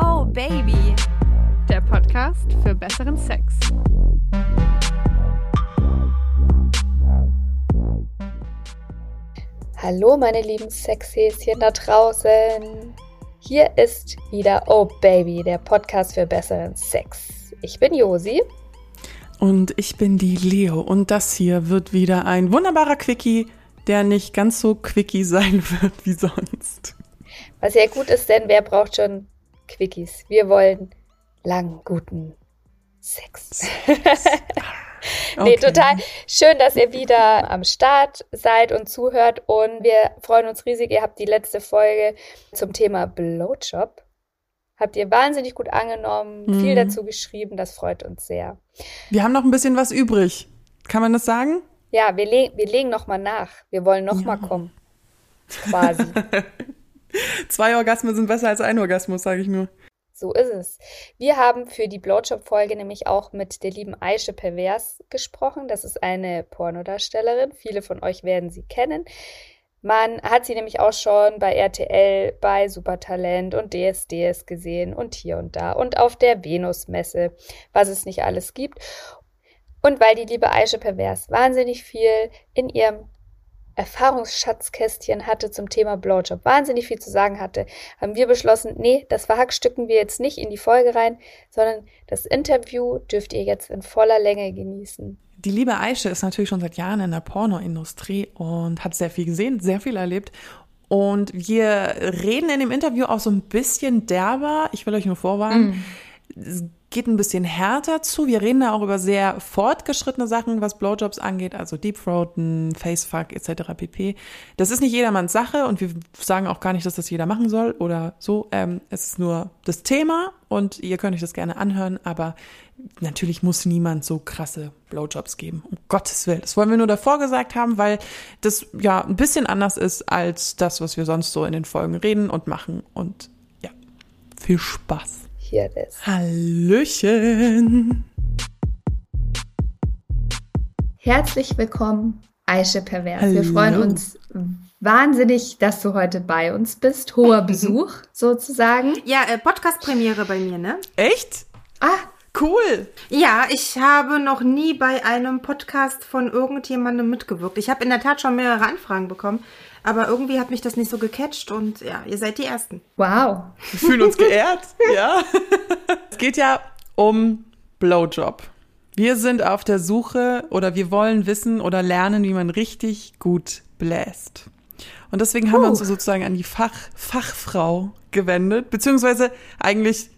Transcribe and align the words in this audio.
Oh 0.00 0.24
Baby, 0.24 0.94
der 1.68 1.80
Podcast 1.80 2.52
für 2.62 2.74
besseren 2.74 3.16
Sex. 3.16 3.54
Hallo 9.76 10.16
meine 10.16 10.40
lieben 10.40 10.70
Sexhäschen 10.70 11.60
da 11.60 11.70
draußen. 11.70 12.94
Hier 13.40 13.70
ist 13.76 14.16
wieder 14.30 14.62
Oh 14.66 14.88
Baby, 15.02 15.42
der 15.42 15.58
Podcast 15.58 16.14
für 16.14 16.26
besseren 16.26 16.74
Sex. 16.74 17.52
Ich 17.60 17.78
bin 17.78 17.92
Josi. 17.92 18.42
Und 19.40 19.74
ich 19.76 19.96
bin 19.96 20.16
die 20.16 20.36
Leo. 20.36 20.80
Und 20.80 21.10
das 21.10 21.34
hier 21.34 21.68
wird 21.68 21.92
wieder 21.92 22.24
ein 22.24 22.52
wunderbarer 22.52 22.96
Quickie, 22.96 23.48
der 23.86 24.04
nicht 24.04 24.34
ganz 24.34 24.60
so 24.60 24.74
quickie 24.74 25.24
sein 25.24 25.62
wird 25.80 25.92
wie 26.04 26.12
sonst. 26.12 26.94
Was 27.60 27.74
ja 27.74 27.86
gut 27.86 28.08
ist, 28.10 28.28
denn 28.28 28.44
wer 28.48 28.62
braucht 28.62 28.96
schon 28.96 29.26
Quickies? 29.68 30.24
Wir 30.28 30.48
wollen 30.48 30.90
langen, 31.42 31.80
guten 31.84 32.34
Sex. 33.00 33.66
nee, 33.86 33.96
Okay. 35.38 35.56
total 35.56 35.96
schön, 36.26 36.58
dass 36.58 36.76
ihr 36.76 36.92
wieder 36.92 37.50
am 37.50 37.64
Start 37.64 38.24
seid 38.32 38.72
und 38.72 38.88
zuhört. 38.88 39.42
Und 39.46 39.82
wir 39.82 40.12
freuen 40.22 40.46
uns 40.46 40.64
riesig. 40.66 40.90
Ihr 40.90 41.02
habt 41.02 41.18
die 41.18 41.24
letzte 41.26 41.60
Folge 41.60 42.14
zum 42.52 42.72
Thema 42.72 43.06
Blowjob. 43.06 44.02
Habt 44.78 44.96
ihr 44.96 45.10
wahnsinnig 45.10 45.54
gut 45.54 45.72
angenommen, 45.72 46.46
viel 46.60 46.72
Mhm. 46.72 46.76
dazu 46.76 47.04
geschrieben. 47.04 47.56
Das 47.56 47.74
freut 47.74 48.02
uns 48.02 48.26
sehr. 48.26 48.58
Wir 49.10 49.22
haben 49.22 49.32
noch 49.32 49.44
ein 49.44 49.50
bisschen 49.50 49.76
was 49.76 49.90
übrig. 49.92 50.48
Kann 50.88 51.00
man 51.02 51.12
das 51.12 51.24
sagen? 51.24 51.62
Ja, 51.94 52.16
wir, 52.16 52.26
le 52.26 52.50
wir 52.56 52.66
legen 52.66 52.88
nochmal 52.88 53.20
nach. 53.20 53.50
Wir 53.70 53.84
wollen 53.84 54.04
nochmal 54.04 54.36
mal 54.36 54.48
kommen. 54.48 54.72
Quasi. 55.46 56.02
Zwei 57.48 57.76
Orgasmen 57.76 58.16
sind 58.16 58.26
besser 58.26 58.48
als 58.48 58.60
ein 58.60 58.80
Orgasmus, 58.80 59.22
sage 59.22 59.42
ich 59.42 59.46
nur. 59.46 59.68
So 60.12 60.32
ist 60.32 60.48
es. 60.52 60.78
Wir 61.18 61.36
haben 61.36 61.68
für 61.68 61.86
die 61.86 62.00
Blowjob-Folge 62.00 62.74
nämlich 62.74 63.06
auch 63.06 63.32
mit 63.32 63.62
der 63.62 63.70
lieben 63.70 63.94
Aische 64.02 64.32
Pervers 64.32 65.04
gesprochen. 65.08 65.68
Das 65.68 65.84
ist 65.84 66.02
eine 66.02 66.42
Pornodarstellerin. 66.42 67.52
Viele 67.52 67.80
von 67.80 68.02
euch 68.02 68.24
werden 68.24 68.50
sie 68.50 68.64
kennen. 68.64 69.04
Man 69.80 70.20
hat 70.22 70.46
sie 70.46 70.56
nämlich 70.56 70.80
auch 70.80 70.94
schon 70.94 71.38
bei 71.38 71.54
RTL, 71.54 72.32
bei 72.40 72.66
Supertalent 72.66 73.54
und 73.54 73.72
DSDS 73.72 74.46
gesehen 74.46 74.94
und 74.94 75.14
hier 75.14 75.38
und 75.38 75.54
da 75.54 75.70
und 75.70 75.96
auf 75.98 76.16
der 76.16 76.42
Venus-Messe, 76.42 77.36
was 77.72 77.86
es 77.86 78.04
nicht 78.04 78.24
alles 78.24 78.52
gibt. 78.52 78.80
Und 79.84 80.00
weil 80.00 80.14
die 80.14 80.24
liebe 80.24 80.50
Aische 80.50 80.78
Pervers 80.78 81.30
wahnsinnig 81.30 81.84
viel 81.84 82.30
in 82.54 82.70
ihrem 82.70 83.00
Erfahrungsschatzkästchen 83.74 85.26
hatte 85.26 85.50
zum 85.50 85.68
Thema 85.68 85.98
Blowjob, 85.98 86.42
wahnsinnig 86.42 86.86
viel 86.86 86.98
zu 86.98 87.10
sagen 87.10 87.38
hatte, 87.38 87.66
haben 88.00 88.14
wir 88.14 88.26
beschlossen, 88.26 88.76
nee, 88.78 89.04
das 89.10 89.26
verhackstücken 89.26 89.86
wir 89.86 89.96
jetzt 89.96 90.20
nicht 90.20 90.38
in 90.38 90.48
die 90.48 90.56
Folge 90.56 90.94
rein, 90.94 91.18
sondern 91.50 91.84
das 92.06 92.24
Interview 92.24 92.98
dürft 92.98 93.34
ihr 93.34 93.42
jetzt 93.42 93.68
in 93.68 93.82
voller 93.82 94.18
Länge 94.18 94.54
genießen. 94.54 95.18
Die 95.36 95.50
liebe 95.50 95.76
Aische 95.76 96.08
ist 96.08 96.22
natürlich 96.22 96.48
schon 96.48 96.60
seit 96.60 96.78
Jahren 96.78 97.00
in 97.00 97.10
der 97.10 97.20
Pornoindustrie 97.20 98.28
und 98.32 98.84
hat 98.84 98.94
sehr 98.94 99.10
viel 99.10 99.26
gesehen, 99.26 99.60
sehr 99.60 99.80
viel 99.80 99.96
erlebt. 99.96 100.32
Und 100.88 101.30
wir 101.34 101.94
reden 102.22 102.48
in 102.48 102.60
dem 102.60 102.70
Interview 102.70 103.04
auch 103.04 103.20
so 103.20 103.28
ein 103.28 103.42
bisschen 103.42 104.06
derber. 104.06 104.70
Ich 104.72 104.86
will 104.86 104.94
euch 104.94 105.04
nur 105.04 105.16
vorwarnen. 105.16 105.84
Es 106.34 106.64
geht 106.94 107.08
ein 107.08 107.16
bisschen 107.16 107.42
härter 107.42 108.02
zu. 108.02 108.28
Wir 108.28 108.40
reden 108.40 108.60
da 108.60 108.72
auch 108.72 108.80
über 108.80 109.00
sehr 109.00 109.40
fortgeschrittene 109.40 110.28
Sachen, 110.28 110.60
was 110.60 110.78
Blowjobs 110.78 111.18
angeht, 111.18 111.54
also 111.54 111.76
Deepthroaten, 111.76 112.72
Facefuck 112.76 113.32
etc. 113.32 113.74
pp. 113.76 114.14
Das 114.56 114.70
ist 114.70 114.80
nicht 114.80 114.92
jedermanns 114.92 115.32
Sache 115.32 115.66
und 115.66 115.80
wir 115.80 115.90
sagen 116.16 116.46
auch 116.46 116.60
gar 116.60 116.72
nicht, 116.72 116.86
dass 116.86 116.94
das 116.94 117.10
jeder 117.10 117.26
machen 117.26 117.48
soll 117.48 117.72
oder 117.72 118.14
so. 118.20 118.46
Ähm, 118.52 118.80
es 118.90 119.06
ist 119.06 119.18
nur 119.18 119.50
das 119.64 119.82
Thema 119.82 120.30
und 120.48 120.78
ihr 120.78 120.96
könnt 120.96 121.16
euch 121.16 121.20
das 121.20 121.34
gerne 121.34 121.56
anhören, 121.56 121.98
aber 122.04 122.36
natürlich 123.00 123.42
muss 123.42 123.66
niemand 123.66 124.04
so 124.04 124.20
krasse 124.20 124.70
Blowjobs 124.88 125.36
geben. 125.36 125.64
Um 125.68 125.76
Gottes 125.88 126.28
Willen. 126.28 126.42
Das 126.42 126.56
wollen 126.56 126.70
wir 126.70 126.76
nur 126.76 126.86
davor 126.86 127.18
gesagt 127.18 127.56
haben, 127.56 127.76
weil 127.76 127.98
das 128.40 128.66
ja 128.72 129.04
ein 129.04 129.16
bisschen 129.16 129.46
anders 129.46 129.78
ist 129.78 130.08
als 130.12 130.54
das, 130.54 130.80
was 130.80 130.96
wir 130.96 131.06
sonst 131.06 131.32
so 131.32 131.44
in 131.44 131.52
den 131.52 131.64
Folgen 131.64 131.96
reden 131.96 132.30
und 132.30 132.46
machen. 132.46 132.84
Und 132.94 133.30
ja, 133.62 133.70
viel 134.40 134.58
Spaß. 134.58 135.23
Hier 135.54 135.70
das. 135.72 136.04
Hallöchen. 136.04 138.02
Herzlich 140.96 141.56
willkommen, 141.56 142.20
Aische 142.44 142.82
Pervers. 142.82 143.22
Wir 143.22 143.42
Hallo. 143.42 143.52
freuen 143.52 143.80
uns 143.80 144.18
wahnsinnig, 144.80 145.58
dass 145.58 145.80
du 145.80 145.94
heute 145.94 146.20
bei 146.20 146.52
uns 146.52 146.74
bist. 146.74 147.14
Hoher 147.14 147.42
Besuch 147.46 147.92
sozusagen. 148.12 148.94
Ja, 149.04 149.20
äh, 149.32 149.38
Podcast-Premiere 149.38 150.24
bei 150.24 150.40
mir, 150.40 150.58
ne? 150.58 150.80
Echt? 150.96 151.46
Ah, 151.78 151.98
Cool. 152.40 152.88
Ja, 153.10 153.44
ich 153.48 153.78
habe 153.78 154.18
noch 154.18 154.40
nie 154.40 154.74
bei 154.74 155.04
einem 155.04 155.40
Podcast 155.40 156.02
von 156.02 156.32
irgendjemandem 156.32 157.08
mitgewirkt. 157.08 157.58
Ich 157.58 157.70
habe 157.70 157.84
in 157.84 157.90
der 157.90 158.00
Tat 158.00 158.20
schon 158.20 158.34
mehrere 158.34 158.64
Anfragen 158.66 159.06
bekommen, 159.06 159.44
aber 159.84 160.08
irgendwie 160.08 160.40
hat 160.40 160.50
mich 160.50 160.62
das 160.62 160.76
nicht 160.76 160.90
so 160.90 160.98
gecatcht 160.98 161.52
und 161.52 161.80
ja, 161.80 162.02
ihr 162.06 162.18
seid 162.18 162.38
die 162.38 162.44
Ersten. 162.44 162.80
wow. 162.96 163.44
Wir 163.70 163.78
fühlen 163.78 164.02
uns 164.02 164.16
geehrt. 164.16 164.60
ja. 164.94 165.22
Es 166.10 166.18
geht 166.18 166.36
ja 166.36 166.60
um 166.96 167.44
Blowjob. 167.78 168.42
Wir 168.96 169.16
sind 169.16 169.42
auf 169.42 169.62
der 169.62 169.78
Suche 169.78 170.44
oder 170.50 170.74
wir 170.74 170.90
wollen 170.90 171.26
wissen 171.26 171.60
oder 171.60 171.82
lernen, 171.82 172.22
wie 172.22 172.32
man 172.32 172.48
richtig 172.48 173.18
gut 173.18 173.62
bläst. 173.78 174.46
Und 175.10 175.20
deswegen 175.20 175.52
haben 175.52 175.62
wir 175.62 175.68
uns 175.68 175.80
sozusagen 175.80 176.24
an 176.24 176.34
die 176.34 176.44
Fach, 176.44 176.74
Fachfrau 176.94 177.92
gewendet, 178.10 178.70
beziehungsweise 178.70 179.30
eigentlich 179.60 180.10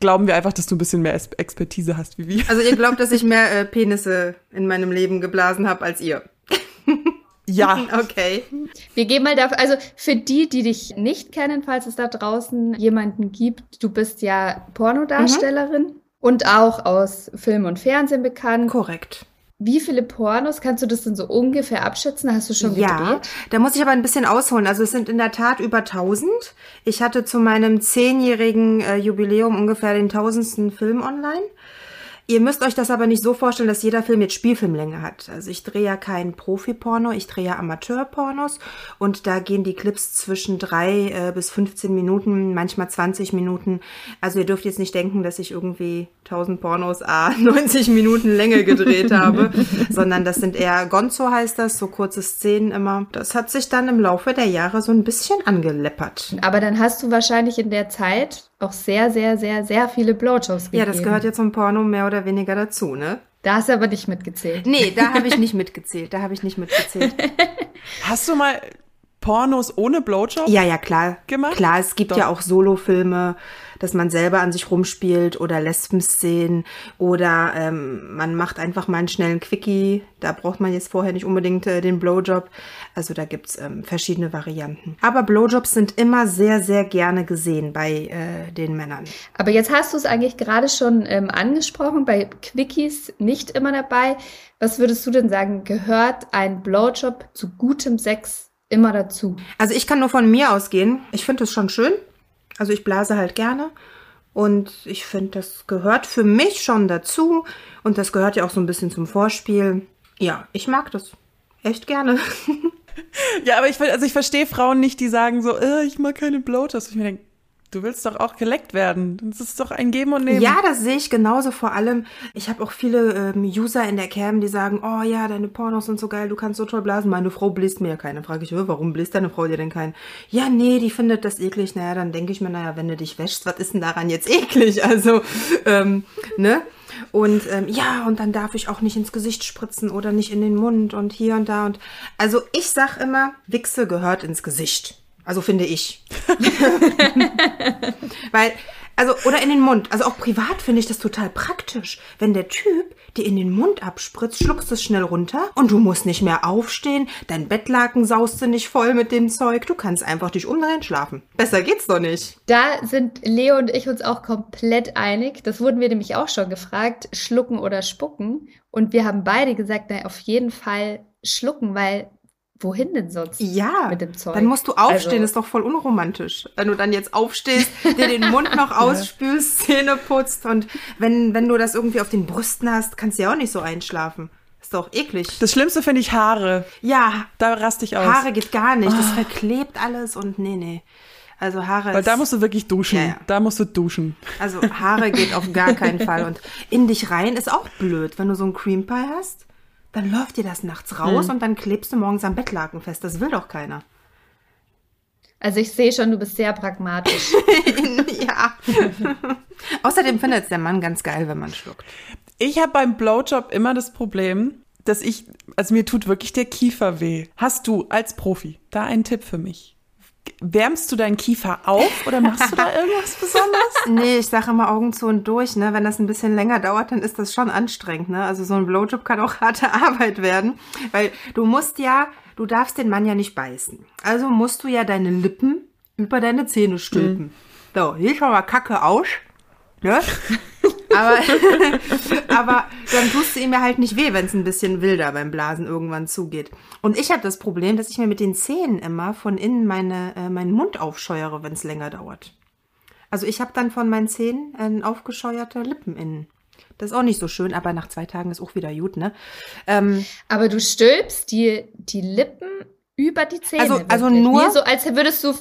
glauben 0.00 0.28
wir 0.28 0.36
einfach, 0.36 0.52
dass 0.52 0.66
du 0.66 0.76
ein 0.76 0.78
bisschen 0.78 1.02
mehr 1.02 1.14
Expertise 1.14 1.96
hast 1.96 2.16
wie 2.18 2.28
wir. 2.28 2.44
Also 2.48 2.62
ihr 2.62 2.76
glaubt, 2.76 3.00
dass 3.00 3.10
ich 3.10 3.24
mehr 3.24 3.50
äh, 3.50 3.64
Penisse 3.64 4.36
in 4.52 4.68
meinem 4.68 4.92
Leben 4.92 5.20
geblasen 5.20 5.68
habe 5.68 5.84
als 5.84 6.00
ihr. 6.00 6.22
Ja. 7.48 7.78
Okay. 8.00 8.44
Wir 8.94 9.04
gehen 9.06 9.22
mal 9.22 9.34
dafür, 9.34 9.58
also 9.58 9.74
für 9.96 10.16
die, 10.16 10.48
die 10.48 10.62
dich 10.62 10.96
nicht 10.96 11.32
kennen, 11.32 11.62
falls 11.62 11.86
es 11.86 11.96
da 11.96 12.06
draußen 12.08 12.74
jemanden 12.74 13.32
gibt, 13.32 13.82
du 13.82 13.90
bist 13.90 14.22
ja 14.22 14.66
Pornodarstellerin 14.74 15.96
und 16.20 16.46
auch 16.46 16.84
aus 16.84 17.30
Film 17.34 17.64
und 17.64 17.78
Fernsehen 17.78 18.22
bekannt. 18.22 18.70
Korrekt. 18.70 19.26
Wie 19.60 19.80
viele 19.80 20.04
Pornos 20.04 20.60
kannst 20.60 20.84
du 20.84 20.86
das 20.86 21.02
denn 21.02 21.16
so 21.16 21.26
ungefähr 21.26 21.84
abschätzen? 21.84 22.32
Hast 22.32 22.48
du 22.48 22.54
schon 22.54 22.76
Ja, 22.76 22.96
gedreht? 22.96 23.28
da 23.50 23.58
muss 23.58 23.74
ich 23.74 23.82
aber 23.82 23.90
ein 23.90 24.02
bisschen 24.02 24.24
ausholen. 24.24 24.68
Also 24.68 24.84
es 24.84 24.92
sind 24.92 25.08
in 25.08 25.18
der 25.18 25.32
Tat 25.32 25.58
über 25.58 25.78
1000. 25.78 26.30
Ich 26.84 27.02
hatte 27.02 27.24
zu 27.24 27.40
meinem 27.40 27.80
zehnjährigen 27.80 28.80
äh, 28.80 28.96
Jubiläum 28.96 29.56
ungefähr 29.56 29.94
den 29.94 30.08
tausendsten 30.08 30.70
Film 30.70 31.02
online. 31.02 31.42
Ihr 32.30 32.40
müsst 32.42 32.62
euch 32.62 32.74
das 32.74 32.90
aber 32.90 33.06
nicht 33.06 33.22
so 33.22 33.32
vorstellen, 33.32 33.70
dass 33.70 33.82
jeder 33.82 34.02
Film 34.02 34.20
jetzt 34.20 34.34
Spielfilmlänge 34.34 35.00
hat. 35.00 35.30
Also 35.32 35.50
ich 35.50 35.62
drehe 35.62 35.82
ja 35.82 35.96
kein 35.96 36.34
Profi-Porno, 36.34 37.10
ich 37.10 37.26
drehe 37.26 37.46
ja 37.46 37.58
Amateur-Pornos 37.58 38.58
und 38.98 39.26
da 39.26 39.38
gehen 39.38 39.64
die 39.64 39.72
Clips 39.72 40.12
zwischen 40.12 40.58
drei 40.58 41.08
äh, 41.08 41.32
bis 41.32 41.50
15 41.50 41.94
Minuten, 41.94 42.52
manchmal 42.52 42.90
20 42.90 43.32
Minuten. 43.32 43.80
Also 44.20 44.40
ihr 44.40 44.44
dürft 44.44 44.66
jetzt 44.66 44.78
nicht 44.78 44.94
denken, 44.94 45.22
dass 45.22 45.38
ich 45.38 45.52
irgendwie 45.52 46.08
1000 46.26 46.60
Pornos 46.60 47.00
a 47.00 47.30
90 47.38 47.88
Minuten 47.88 48.36
Länge 48.36 48.62
gedreht 48.62 49.10
habe, 49.10 49.50
sondern 49.90 50.26
das 50.26 50.36
sind 50.36 50.54
eher 50.54 50.84
Gonzo 50.84 51.30
heißt 51.30 51.58
das, 51.58 51.78
so 51.78 51.86
kurze 51.86 52.20
Szenen 52.20 52.72
immer. 52.72 53.06
Das 53.12 53.34
hat 53.34 53.50
sich 53.50 53.70
dann 53.70 53.88
im 53.88 54.00
Laufe 54.00 54.34
der 54.34 54.44
Jahre 54.44 54.82
so 54.82 54.92
ein 54.92 55.02
bisschen 55.02 55.38
angeleppert. 55.46 56.36
Aber 56.42 56.60
dann 56.60 56.78
hast 56.78 57.02
du 57.02 57.10
wahrscheinlich 57.10 57.58
in 57.58 57.70
der 57.70 57.88
Zeit 57.88 58.50
auch 58.58 58.72
sehr, 58.72 59.10
sehr, 59.10 59.38
sehr, 59.38 59.64
sehr 59.64 59.88
viele 59.88 60.14
Blowjobs 60.14 60.66
gegeben. 60.66 60.78
Ja, 60.78 60.86
das 60.86 61.02
gehört 61.02 61.24
ja 61.24 61.32
zum 61.32 61.52
Porno 61.52 61.82
mehr 61.82 62.06
oder 62.06 62.24
weniger 62.24 62.54
dazu, 62.54 62.94
ne? 62.94 63.20
Da 63.42 63.54
hast 63.54 63.68
du 63.68 63.72
aber 63.72 63.86
nicht 63.86 64.08
mitgezählt. 64.08 64.66
Nee, 64.66 64.92
da 64.94 65.14
habe 65.14 65.28
ich 65.28 65.38
nicht 65.38 65.54
mitgezählt. 65.54 66.12
Da 66.12 66.22
habe 66.22 66.34
ich 66.34 66.42
nicht 66.42 66.58
mitgezählt. 66.58 67.14
Hast 68.02 68.28
du 68.28 68.34
mal 68.34 68.60
Pornos 69.20 69.76
ohne 69.76 70.00
Blowjob? 70.00 70.48
Ja, 70.48 70.62
ja, 70.62 70.78
klar. 70.78 71.18
Gemacht? 71.26 71.56
Klar, 71.56 71.80
es 71.80 71.96
gibt 71.96 72.12
Doch. 72.12 72.18
ja 72.18 72.28
auch 72.28 72.40
Solofilme, 72.40 73.36
dass 73.80 73.92
man 73.92 74.10
selber 74.10 74.40
an 74.40 74.52
sich 74.52 74.70
rumspielt 74.70 75.40
oder 75.40 75.60
Lesben-Szenen 75.60 76.64
oder 76.98 77.52
ähm, 77.56 78.16
man 78.16 78.34
macht 78.34 78.58
einfach 78.58 78.86
mal 78.86 78.98
einen 78.98 79.08
schnellen 79.08 79.40
Quickie. 79.40 80.04
Da 80.20 80.32
braucht 80.32 80.60
man 80.60 80.72
jetzt 80.72 80.90
vorher 80.90 81.12
nicht 81.12 81.24
unbedingt 81.24 81.66
äh, 81.66 81.80
den 81.80 81.98
Blowjob. 81.98 82.48
Also 82.94 83.12
da 83.12 83.24
gibt's 83.24 83.58
ähm, 83.58 83.82
verschiedene 83.82 84.32
Varianten. 84.32 84.96
Aber 85.00 85.22
Blowjobs 85.24 85.72
sind 85.72 85.98
immer 85.98 86.26
sehr, 86.26 86.62
sehr 86.62 86.84
gerne 86.84 87.24
gesehen 87.24 87.72
bei 87.72 88.08
äh, 88.08 88.52
den 88.52 88.76
Männern. 88.76 89.04
Aber 89.36 89.50
jetzt 89.50 89.72
hast 89.72 89.92
du 89.92 89.96
es 89.96 90.06
eigentlich 90.06 90.36
gerade 90.36 90.68
schon 90.68 91.04
ähm, 91.06 91.28
angesprochen, 91.30 92.04
bei 92.04 92.24
Quickies 92.24 93.12
nicht 93.18 93.50
immer 93.50 93.72
dabei. 93.72 94.16
Was 94.60 94.78
würdest 94.78 95.06
du 95.06 95.10
denn 95.10 95.28
sagen, 95.28 95.64
gehört 95.64 96.28
ein 96.32 96.62
Blowjob 96.62 97.28
zu 97.32 97.50
gutem 97.50 97.98
Sex 97.98 98.47
immer 98.68 98.92
dazu? 98.92 99.36
Also 99.58 99.74
ich 99.74 99.86
kann 99.86 100.00
nur 100.00 100.08
von 100.08 100.30
mir 100.30 100.52
ausgehen. 100.52 101.00
Ich 101.12 101.24
finde 101.24 101.44
es 101.44 101.52
schon 101.52 101.68
schön. 101.68 101.92
Also 102.58 102.72
ich 102.72 102.84
blase 102.84 103.16
halt 103.16 103.34
gerne. 103.34 103.70
Und 104.34 104.72
ich 104.84 105.04
finde, 105.04 105.30
das 105.38 105.66
gehört 105.66 106.06
für 106.06 106.24
mich 106.24 106.62
schon 106.62 106.88
dazu. 106.88 107.44
Und 107.82 107.98
das 107.98 108.12
gehört 108.12 108.36
ja 108.36 108.44
auch 108.44 108.50
so 108.50 108.60
ein 108.60 108.66
bisschen 108.66 108.90
zum 108.90 109.06
Vorspiel. 109.06 109.86
Ja, 110.18 110.46
ich 110.52 110.68
mag 110.68 110.90
das. 110.90 111.12
Echt 111.62 111.86
gerne. 111.86 112.18
Ja, 113.44 113.58
aber 113.58 113.68
ich, 113.68 113.80
also 113.80 114.04
ich 114.04 114.12
verstehe 114.12 114.46
Frauen 114.46 114.80
nicht, 114.80 115.00
die 115.00 115.08
sagen 115.08 115.42
so, 115.42 115.56
äh, 115.56 115.84
ich 115.84 115.98
mag 115.98 116.16
keine 116.16 116.40
Blowjobs. 116.40 116.88
Ich 116.90 116.96
mir 116.96 117.04
denke, 117.04 117.22
Du 117.70 117.82
willst 117.82 118.06
doch 118.06 118.16
auch 118.16 118.36
geleckt 118.36 118.72
werden. 118.72 119.18
Das 119.22 119.40
ist 119.40 119.60
doch 119.60 119.70
ein 119.70 119.90
Geben 119.90 120.14
und 120.14 120.24
Nehmen. 120.24 120.40
Ja, 120.40 120.56
das 120.62 120.80
sehe 120.80 120.96
ich 120.96 121.10
genauso. 121.10 121.50
Vor 121.50 121.72
allem, 121.72 122.06
ich 122.32 122.48
habe 122.48 122.62
auch 122.62 122.72
viele 122.72 123.32
ähm, 123.34 123.44
User 123.44 123.86
in 123.86 123.96
der 123.96 124.08
Cam, 124.08 124.40
die 124.40 124.48
sagen, 124.48 124.80
oh 124.82 125.02
ja, 125.02 125.28
deine 125.28 125.48
Pornos 125.48 125.84
sind 125.84 126.00
so 126.00 126.08
geil, 126.08 126.30
du 126.30 126.36
kannst 126.36 126.56
so 126.56 126.64
toll 126.64 126.80
blasen. 126.80 127.10
Meine 127.10 127.30
Frau 127.30 127.50
bläst 127.50 127.82
mir 127.82 127.88
ja 127.88 127.96
keine. 127.96 128.22
Frage 128.22 128.44
ich, 128.44 128.54
warum 128.54 128.94
bläst 128.94 129.14
deine 129.14 129.28
Frau 129.28 129.46
dir 129.46 129.58
denn 129.58 129.68
keinen? 129.68 129.94
Ja, 130.30 130.48
nee, 130.48 130.78
die 130.78 130.88
findet 130.88 131.26
das 131.26 131.40
eklig. 131.40 131.74
Naja, 131.74 131.94
dann 131.94 132.10
denke 132.10 132.32
ich 132.32 132.40
mir, 132.40 132.48
naja, 132.48 132.74
wenn 132.76 132.88
du 132.88 132.96
dich 132.96 133.18
wäschst, 133.18 133.44
was 133.44 133.58
ist 133.58 133.74
denn 133.74 133.82
daran 133.82 134.08
jetzt 134.08 134.30
eklig? 134.30 134.82
Also, 134.88 135.20
ähm, 135.66 136.04
ne? 136.38 136.62
Und 137.12 137.42
ähm, 137.50 137.68
ja, 137.68 138.06
und 138.06 138.20
dann 138.20 138.32
darf 138.32 138.54
ich 138.54 138.68
auch 138.68 138.80
nicht 138.80 138.96
ins 138.96 139.12
Gesicht 139.12 139.44
spritzen 139.44 139.90
oder 139.90 140.12
nicht 140.12 140.32
in 140.32 140.40
den 140.40 140.54
Mund 140.54 140.94
und 140.94 141.12
hier 141.12 141.34
und 141.34 141.48
da 141.48 141.66
und 141.66 141.78
also 142.16 142.40
ich 142.52 142.70
sag 142.70 142.96
immer, 142.98 143.32
Wichse 143.46 143.86
gehört 143.86 144.24
ins 144.24 144.42
Gesicht. 144.42 144.97
Also 145.28 145.42
finde 145.42 145.66
ich. 145.66 146.02
Weil, 148.32 148.52
also, 148.96 149.12
oder 149.26 149.42
in 149.42 149.50
den 149.50 149.60
Mund. 149.60 149.92
Also 149.92 150.04
auch 150.04 150.16
privat 150.16 150.62
finde 150.62 150.80
ich 150.80 150.86
das 150.86 150.96
total 150.96 151.28
praktisch. 151.28 152.00
Wenn 152.18 152.32
der 152.32 152.48
Typ 152.48 152.96
dir 153.14 153.26
in 153.26 153.36
den 153.36 153.50
Mund 153.50 153.82
abspritzt, 153.82 154.42
schluckst 154.42 154.72
es 154.72 154.82
schnell 154.82 155.02
runter 155.02 155.50
und 155.54 155.70
du 155.70 155.80
musst 155.80 156.06
nicht 156.06 156.22
mehr 156.22 156.46
aufstehen. 156.46 157.10
Dein 157.26 157.46
Bettlaken 157.46 158.06
saust 158.06 158.40
du 158.40 158.46
nicht 158.46 158.70
voll 158.70 158.94
mit 158.94 159.12
dem 159.12 159.28
Zeug. 159.28 159.66
Du 159.66 159.74
kannst 159.74 160.02
einfach 160.02 160.30
dich 160.30 160.46
umdrehen, 160.46 160.82
schlafen. 160.82 161.20
Besser 161.36 161.60
geht's 161.60 161.86
doch 161.86 162.00
nicht. 162.00 162.38
Da 162.46 162.78
sind 162.86 163.20
Leo 163.22 163.58
und 163.58 163.68
ich 163.68 163.86
uns 163.86 164.00
auch 164.00 164.22
komplett 164.22 164.96
einig. 164.96 165.44
Das 165.44 165.60
wurden 165.60 165.78
wir 165.78 165.90
nämlich 165.90 166.16
auch 166.16 166.28
schon 166.28 166.48
gefragt. 166.48 167.10
Schlucken 167.12 167.58
oder 167.58 167.82
spucken. 167.82 168.48
Und 168.70 168.94
wir 168.94 169.04
haben 169.04 169.24
beide 169.24 169.54
gesagt, 169.54 169.90
na, 169.90 170.06
auf 170.06 170.20
jeden 170.20 170.50
Fall 170.50 171.04
schlucken, 171.22 171.74
weil 171.74 172.10
Wohin 172.60 172.92
denn 172.92 173.10
sonst? 173.10 173.40
Ja, 173.40 173.86
mit 173.88 174.00
dem 174.00 174.16
Zeug? 174.16 174.34
dann 174.34 174.46
musst 174.46 174.66
du 174.66 174.72
aufstehen, 174.72 175.12
also, 175.12 175.24
ist 175.24 175.36
doch 175.36 175.46
voll 175.46 175.62
unromantisch. 175.62 176.48
Wenn 176.56 176.66
du 176.66 176.74
dann 176.74 176.92
jetzt 176.92 177.14
aufstehst, 177.14 177.70
dir 177.84 178.08
den 178.08 178.30
Mund 178.30 178.54
noch 178.56 178.70
ausspülst, 178.76 179.60
Zähne 179.60 179.96
putzt 179.96 180.44
und 180.44 180.66
wenn, 180.98 181.34
wenn 181.34 181.48
du 181.48 181.56
das 181.56 181.76
irgendwie 181.76 182.00
auf 182.00 182.08
den 182.08 182.26
Brüsten 182.26 182.68
hast, 182.68 182.96
kannst 182.96 183.18
du 183.18 183.24
ja 183.24 183.32
auch 183.32 183.36
nicht 183.36 183.52
so 183.52 183.60
einschlafen. 183.60 184.28
Ist 184.60 184.74
doch 184.74 184.92
eklig. 184.92 185.38
Das 185.38 185.52
Schlimmste 185.52 185.82
finde 185.82 186.00
ich 186.00 186.10
Haare. 186.10 186.64
Ja. 186.82 187.26
Da 187.38 187.54
raste 187.54 187.84
ich 187.84 187.96
aus. 187.96 188.04
Haare 188.04 188.32
geht 188.32 188.50
gar 188.50 188.74
nicht. 188.74 188.92
Das 188.92 189.12
oh. 189.12 189.14
verklebt 189.14 189.80
alles 189.80 190.16
und 190.16 190.40
nee, 190.40 190.56
nee. 190.56 190.82
Also 191.38 191.66
Haare. 191.68 191.94
Weil 191.94 192.02
da 192.02 192.16
musst 192.16 192.32
du 192.32 192.40
wirklich 192.40 192.66
duschen. 192.66 192.98
Ja, 192.98 193.04
ja. 193.04 193.16
Da 193.28 193.38
musst 193.38 193.60
du 193.60 193.64
duschen. 193.64 194.16
Also 194.40 194.60
Haare 194.60 195.12
geht 195.12 195.32
auf 195.32 195.52
gar 195.52 195.74
keinen 195.74 196.00
Fall. 196.00 196.24
Und 196.24 196.40
in 196.70 196.88
dich 196.88 197.10
rein 197.10 197.36
ist 197.36 197.50
auch 197.50 197.68
blöd, 197.78 198.18
wenn 198.18 198.28
du 198.28 198.34
so 198.34 198.42
einen 198.42 198.52
Cream 198.52 198.84
Pie 198.84 199.06
hast 199.16 199.47
dann 199.92 200.10
läuft 200.10 200.36
dir 200.36 200.44
das 200.44 200.62
nachts 200.62 200.98
raus 200.98 201.26
hm. 201.26 201.34
und 201.34 201.42
dann 201.42 201.54
klebst 201.54 201.92
du 201.92 201.96
morgens 201.96 202.24
am 202.24 202.34
Bettlaken 202.34 202.80
fest. 202.80 203.04
Das 203.04 203.20
will 203.20 203.30
doch 203.30 203.48
keiner. 203.48 203.82
Also 205.40 205.60
ich 205.60 205.72
sehe 205.72 205.92
schon, 205.92 206.10
du 206.10 206.18
bist 206.18 206.36
sehr 206.36 206.52
pragmatisch. 206.52 207.32
ja. 208.20 208.54
Außerdem 209.82 210.18
findet 210.18 210.44
es 210.44 210.48
der 210.48 210.58
Mann 210.58 210.80
ganz 210.80 211.02
geil, 211.02 211.28
wenn 211.28 211.38
man 211.38 211.52
schluckt. 211.52 211.84
Ich 212.38 212.58
habe 212.58 212.72
beim 212.72 212.96
Blowjob 212.96 213.52
immer 213.52 213.72
das 213.74 213.92
Problem, 213.92 214.62
dass 214.84 215.00
ich, 215.02 215.26
also 215.56 215.74
mir 215.74 215.84
tut 215.84 216.08
wirklich 216.08 216.32
der 216.32 216.44
Kiefer 216.44 217.00
weh. 217.00 217.28
Hast 217.36 217.66
du 217.66 217.86
als 217.88 218.16
Profi 218.16 218.58
da 218.70 218.84
einen 218.84 219.04
Tipp 219.04 219.22
für 219.22 219.38
mich? 219.38 219.77
Wärmst 220.40 220.90
du 220.90 220.96
deinen 220.96 221.16
Kiefer 221.16 221.60
auf 221.64 222.06
oder 222.06 222.20
machst 222.20 222.52
du 222.52 222.56
da 222.56 222.72
irgendwas 222.78 223.14
Besonderes? 223.16 223.74
Nee, 223.86 224.18
ich 224.18 224.26
sage 224.26 224.50
immer 224.50 224.70
Augen 224.70 224.92
zu 224.92 225.06
und 225.06 225.26
durch. 225.26 225.56
Ne? 225.56 225.72
Wenn 225.72 225.84
das 225.84 225.98
ein 225.98 226.06
bisschen 226.06 226.34
länger 226.34 226.60
dauert, 226.60 226.92
dann 226.92 227.02
ist 227.02 227.18
das 227.18 227.34
schon 227.34 227.50
anstrengend. 227.50 228.08
Ne? 228.08 228.22
Also 228.22 228.44
so 228.44 228.54
ein 228.54 228.66
Blowjob 228.66 229.04
kann 229.04 229.20
auch 229.20 229.36
harte 229.40 229.72
Arbeit 229.72 230.22
werden. 230.22 230.58
Weil 230.92 231.10
du 231.34 231.44
musst 231.44 231.78
ja, 231.78 232.08
du 232.36 232.46
darfst 232.46 232.78
den 232.78 232.88
Mann 232.88 233.06
ja 233.06 233.14
nicht 233.14 233.34
beißen. 233.34 233.84
Also 234.02 234.28
musst 234.28 234.64
du 234.64 234.68
ja 234.68 234.84
deine 234.84 235.10
Lippen 235.10 235.62
über 235.96 236.20
deine 236.20 236.46
Zähne 236.46 236.78
stülpen. 236.78 237.26
Mhm. 237.26 237.30
So, 237.74 237.96
hier 237.96 238.14
schon 238.14 238.30
mal 238.30 238.42
Kacke 238.42 238.82
aus. 238.82 239.06
Ne? 239.82 240.00
Aber, 240.98 241.18
aber 242.28 242.64
dann 242.90 243.10
tust 243.12 243.36
du 243.36 243.40
ihm 243.40 243.52
ja 243.52 243.60
halt 243.60 243.78
nicht 243.78 243.96
weh, 243.96 244.12
wenn 244.12 244.26
es 244.26 244.34
ein 244.34 244.42
bisschen 244.42 244.80
wilder 244.80 245.12
beim 245.12 245.30
Blasen 245.30 245.66
irgendwann 245.66 246.08
zugeht. 246.08 246.50
Und 246.82 246.98
ich 246.98 247.12
habe 247.12 247.22
das 247.22 247.38
Problem, 247.38 247.76
dass 247.76 247.90
ich 247.90 247.98
mir 247.98 248.08
mit 248.08 248.18
den 248.18 248.34
Zähnen 248.34 248.80
immer 248.80 249.14
von 249.14 249.38
innen 249.38 249.66
meine, 249.66 250.14
äh, 250.16 250.28
meinen 250.28 250.50
Mund 250.50 250.80
aufscheuere, 250.80 251.42
wenn 251.44 251.52
es 251.52 251.62
länger 251.62 251.90
dauert. 251.90 252.34
Also 253.10 253.26
ich 253.26 253.40
habe 253.40 253.52
dann 253.54 253.70
von 253.70 253.88
meinen 253.88 254.08
Zähnen 254.08 254.54
äh, 254.58 254.82
aufgescheuerte 254.82 255.62
Lippen 255.62 255.96
innen. 255.96 256.26
Das 256.78 256.90
ist 256.90 256.96
auch 256.96 257.02
nicht 257.02 257.20
so 257.20 257.28
schön, 257.28 257.54
aber 257.54 257.72
nach 257.72 257.88
zwei 257.88 258.06
Tagen 258.06 258.30
ist 258.30 258.40
auch 258.40 258.54
wieder 258.54 258.74
gut, 258.74 258.96
ne? 258.96 259.12
Ähm, 259.66 260.04
aber 260.28 260.48
du 260.48 260.60
stülpst 260.60 261.30
die, 261.30 261.64
die 261.74 262.00
Lippen 262.00 262.48
über 262.96 263.24
die 263.24 263.40
Zähne. 263.40 263.62
Also, 263.62 263.80
also 263.88 264.08
nur. 264.10 264.44
Nee, 264.44 264.50
so 264.52 264.60
als 264.60 264.84
würdest 264.84 265.22
du 265.22 265.34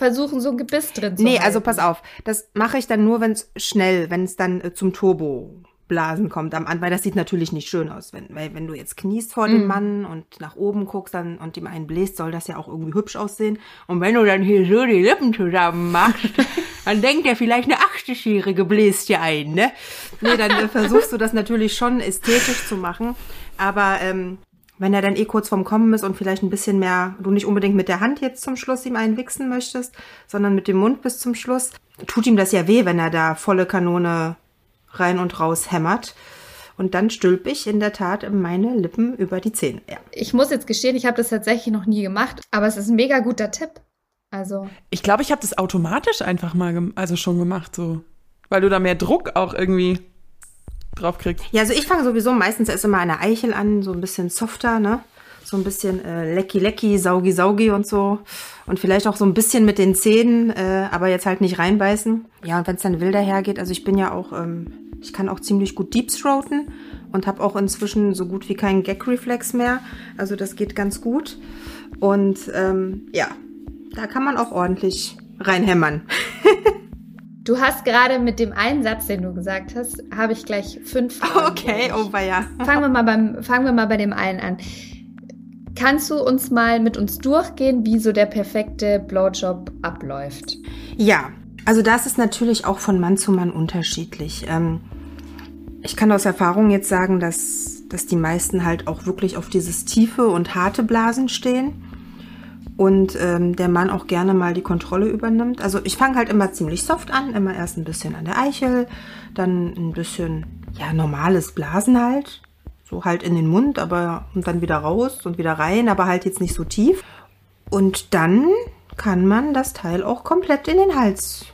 versuchen, 0.00 0.40
so 0.40 0.50
ein 0.50 0.56
Gebiss 0.56 0.92
drin 0.92 1.16
zu 1.16 1.22
Nee, 1.22 1.32
halten. 1.32 1.44
also 1.44 1.60
pass 1.60 1.78
auf. 1.78 2.02
Das 2.24 2.48
mache 2.54 2.78
ich 2.78 2.86
dann 2.86 3.04
nur, 3.04 3.20
wenn 3.20 3.32
es 3.32 3.50
schnell, 3.56 4.10
wenn 4.10 4.24
es 4.24 4.34
dann 4.34 4.60
äh, 4.60 4.72
zum 4.72 4.92
Turbo 4.92 5.54
Blasen 5.88 6.28
kommt 6.28 6.54
am 6.54 6.66
Anfang, 6.66 6.82
weil 6.82 6.90
das 6.90 7.02
sieht 7.02 7.16
natürlich 7.16 7.52
nicht 7.52 7.68
schön 7.68 7.90
aus, 7.90 8.12
wenn, 8.12 8.26
weil 8.30 8.54
wenn 8.54 8.68
du 8.68 8.74
jetzt 8.74 8.96
kniest 8.96 9.34
vor 9.34 9.48
mm. 9.48 9.50
dem 9.50 9.60
mhm. 9.62 9.66
Mann 9.66 10.04
und 10.04 10.24
nach 10.40 10.54
oben 10.54 10.86
guckst 10.86 11.14
dann 11.14 11.36
und 11.36 11.56
ihm 11.56 11.66
einen 11.66 11.88
bläst, 11.88 12.16
soll 12.16 12.30
das 12.30 12.46
ja 12.46 12.56
auch 12.56 12.68
irgendwie 12.68 12.94
hübsch 12.94 13.16
aussehen. 13.16 13.58
Und 13.88 14.00
wenn 14.00 14.14
du 14.14 14.24
dann 14.24 14.40
hier 14.40 14.64
so 14.66 14.86
die 14.86 15.02
Lippen 15.02 15.34
zusammen 15.34 15.90
machst, 15.90 16.30
dann 16.84 17.02
denkt 17.02 17.26
er 17.26 17.34
vielleicht 17.34 17.64
eine 17.64 17.80
80-Jährige 17.80 18.64
bläst 18.64 19.08
dir 19.08 19.20
ein, 19.20 19.52
ne? 19.52 19.72
Nee, 20.20 20.36
dann 20.36 20.52
äh, 20.52 20.68
versuchst 20.68 21.12
du 21.12 21.16
das 21.16 21.32
natürlich 21.32 21.74
schon 21.76 22.00
ästhetisch 22.00 22.68
zu 22.68 22.76
machen, 22.76 23.16
aber 23.58 23.98
ähm, 24.00 24.38
wenn 24.80 24.94
er 24.94 25.02
dann 25.02 25.14
eh 25.14 25.26
kurz 25.26 25.50
vorm 25.50 25.62
Kommen 25.62 25.92
ist 25.92 26.04
und 26.04 26.16
vielleicht 26.16 26.42
ein 26.42 26.48
bisschen 26.48 26.78
mehr, 26.78 27.14
du 27.20 27.30
nicht 27.30 27.44
unbedingt 27.44 27.76
mit 27.76 27.88
der 27.88 28.00
Hand 28.00 28.20
jetzt 28.20 28.42
zum 28.42 28.56
Schluss 28.56 28.86
ihm 28.86 28.96
einen 28.96 29.18
wichsen 29.18 29.50
möchtest, 29.50 29.94
sondern 30.26 30.54
mit 30.54 30.68
dem 30.68 30.78
Mund 30.78 31.02
bis 31.02 31.18
zum 31.18 31.34
Schluss, 31.34 31.72
tut 32.06 32.26
ihm 32.26 32.36
das 32.36 32.50
ja 32.50 32.66
weh, 32.66 32.86
wenn 32.86 32.98
er 32.98 33.10
da 33.10 33.34
volle 33.34 33.66
Kanone 33.66 34.36
rein 34.88 35.18
und 35.18 35.38
raus 35.38 35.70
hämmert. 35.70 36.14
Und 36.78 36.94
dann 36.94 37.10
stülpe 37.10 37.50
ich 37.50 37.66
in 37.66 37.78
der 37.78 37.92
Tat 37.92 38.32
meine 38.32 38.74
Lippen 38.74 39.14
über 39.16 39.38
die 39.38 39.52
Zähne. 39.52 39.82
Ja. 39.86 39.98
Ich 40.12 40.32
muss 40.32 40.48
jetzt 40.48 40.66
gestehen, 40.66 40.96
ich 40.96 41.04
habe 41.04 41.18
das 41.18 41.28
tatsächlich 41.28 41.74
noch 41.74 41.84
nie 41.84 42.00
gemacht, 42.00 42.40
aber 42.50 42.66
es 42.66 42.78
ist 42.78 42.88
ein 42.88 42.96
mega 42.96 43.18
guter 43.18 43.50
Tipp. 43.50 43.82
Also. 44.30 44.66
Ich 44.88 45.02
glaube, 45.02 45.22
ich 45.22 45.30
habe 45.30 45.42
das 45.42 45.58
automatisch 45.58 46.22
einfach 46.22 46.54
mal, 46.54 46.90
also 46.94 47.16
schon 47.16 47.38
gemacht, 47.38 47.76
so. 47.76 48.00
Weil 48.48 48.62
du 48.62 48.70
da 48.70 48.78
mehr 48.78 48.94
Druck 48.94 49.36
auch 49.36 49.52
irgendwie 49.52 50.00
drauf 51.00 51.18
kriegt. 51.18 51.42
Ja, 51.52 51.62
also 51.62 51.72
ich 51.72 51.86
fange 51.86 52.04
sowieso 52.04 52.32
meistens 52.32 52.68
erst 52.68 52.84
immer 52.84 52.98
eine 52.98 53.20
Eichel 53.20 53.52
an, 53.52 53.82
so 53.82 53.92
ein 53.92 54.00
bisschen 54.00 54.30
softer, 54.30 54.78
ne? 54.78 55.00
So 55.44 55.56
ein 55.56 55.64
bisschen 55.64 56.04
äh, 56.04 56.34
lecki 56.34 56.58
lecki, 56.58 56.98
saugi 56.98 57.32
saugi 57.32 57.70
und 57.70 57.86
so. 57.86 58.18
Und 58.66 58.78
vielleicht 58.78 59.06
auch 59.06 59.16
so 59.16 59.24
ein 59.24 59.34
bisschen 59.34 59.64
mit 59.64 59.78
den 59.78 59.94
Zähnen, 59.94 60.50
äh, 60.50 60.86
aber 60.90 61.08
jetzt 61.08 61.26
halt 61.26 61.40
nicht 61.40 61.58
reinbeißen. 61.58 62.24
Ja, 62.44 62.58
und 62.58 62.66
wenn 62.66 62.76
es 62.76 62.82
dann 62.82 63.00
wilder 63.00 63.20
hergeht, 63.20 63.58
also 63.58 63.72
ich 63.72 63.82
bin 63.82 63.98
ja 63.98 64.12
auch, 64.12 64.32
ähm, 64.32 64.66
ich 65.00 65.12
kann 65.12 65.28
auch 65.28 65.40
ziemlich 65.40 65.74
gut 65.74 65.94
deepthroaten 65.94 66.68
und 67.10 67.26
habe 67.26 67.42
auch 67.42 67.56
inzwischen 67.56 68.14
so 68.14 68.26
gut 68.26 68.48
wie 68.48 68.54
keinen 68.54 68.82
Gag-Reflex 68.82 69.54
mehr. 69.54 69.80
Also 70.16 70.36
das 70.36 70.56
geht 70.56 70.76
ganz 70.76 71.00
gut. 71.00 71.38
Und 71.98 72.50
ähm, 72.54 73.08
ja, 73.12 73.28
da 73.94 74.06
kann 74.06 74.24
man 74.24 74.36
auch 74.36 74.52
ordentlich 74.52 75.16
reinhämmern. 75.40 76.02
Du 77.42 77.58
hast 77.58 77.86
gerade 77.86 78.18
mit 78.18 78.38
dem 78.38 78.52
einen 78.52 78.82
Satz, 78.82 79.06
den 79.06 79.22
du 79.22 79.32
gesagt 79.32 79.74
hast, 79.74 80.02
habe 80.14 80.34
ich 80.34 80.44
gleich 80.44 80.80
fünf 80.84 81.16
Fragen. 81.18 81.50
Okay, 81.50 81.90
oh 81.94 82.10
ja. 82.18 82.44
Fangen 82.64 82.82
wir 82.82 82.88
mal 82.88 83.02
beim, 83.02 83.42
fangen 83.42 83.64
wir 83.64 83.72
mal 83.72 83.86
bei 83.86 83.96
dem 83.96 84.12
einen 84.12 84.40
an. 84.40 84.58
Kannst 85.74 86.10
du 86.10 86.22
uns 86.22 86.50
mal 86.50 86.80
mit 86.80 86.98
uns 86.98 87.18
durchgehen, 87.18 87.86
wie 87.86 87.98
so 87.98 88.12
der 88.12 88.26
perfekte 88.26 88.98
Blowjob 88.98 89.72
abläuft? 89.80 90.58
Ja, 90.96 91.30
also 91.64 91.80
das 91.80 92.04
ist 92.04 92.18
natürlich 92.18 92.66
auch 92.66 92.78
von 92.78 93.00
Mann 93.00 93.16
zu 93.16 93.32
Mann 93.32 93.50
unterschiedlich. 93.50 94.46
Ähm, 94.46 94.80
ich 95.82 95.96
kann 95.96 96.12
aus 96.12 96.26
Erfahrung 96.26 96.70
jetzt 96.70 96.90
sagen, 96.90 97.20
dass, 97.20 97.84
dass 97.88 98.04
die 98.04 98.16
meisten 98.16 98.66
halt 98.66 98.86
auch 98.86 99.06
wirklich 99.06 99.38
auf 99.38 99.48
dieses 99.48 99.86
tiefe 99.86 100.28
und 100.28 100.54
harte 100.54 100.82
Blasen 100.82 101.30
stehen 101.30 101.84
und 102.80 103.14
ähm, 103.20 103.56
der 103.56 103.68
Mann 103.68 103.90
auch 103.90 104.06
gerne 104.06 104.32
mal 104.32 104.54
die 104.54 104.62
Kontrolle 104.62 105.06
übernimmt. 105.06 105.60
Also 105.60 105.80
ich 105.84 105.98
fange 105.98 106.16
halt 106.16 106.30
immer 106.30 106.50
ziemlich 106.52 106.84
soft 106.84 107.10
an, 107.12 107.34
immer 107.34 107.54
erst 107.54 107.76
ein 107.76 107.84
bisschen 107.84 108.14
an 108.14 108.24
der 108.24 108.38
Eichel, 108.38 108.86
dann 109.34 109.74
ein 109.76 109.92
bisschen 109.92 110.46
ja 110.78 110.94
normales 110.94 111.52
Blasen 111.52 112.00
halt, 112.02 112.40
so 112.88 113.04
halt 113.04 113.22
in 113.22 113.34
den 113.34 113.48
Mund, 113.48 113.78
aber 113.78 114.28
und 114.34 114.46
dann 114.46 114.62
wieder 114.62 114.78
raus 114.78 115.26
und 115.26 115.36
wieder 115.36 115.52
rein, 115.52 115.90
aber 115.90 116.06
halt 116.06 116.24
jetzt 116.24 116.40
nicht 116.40 116.54
so 116.54 116.64
tief. 116.64 117.04
Und 117.68 118.14
dann 118.14 118.46
kann 118.96 119.26
man 119.26 119.52
das 119.52 119.74
Teil 119.74 120.02
auch 120.02 120.24
komplett 120.24 120.66
in 120.66 120.78
den 120.78 120.96
Hals 120.96 121.44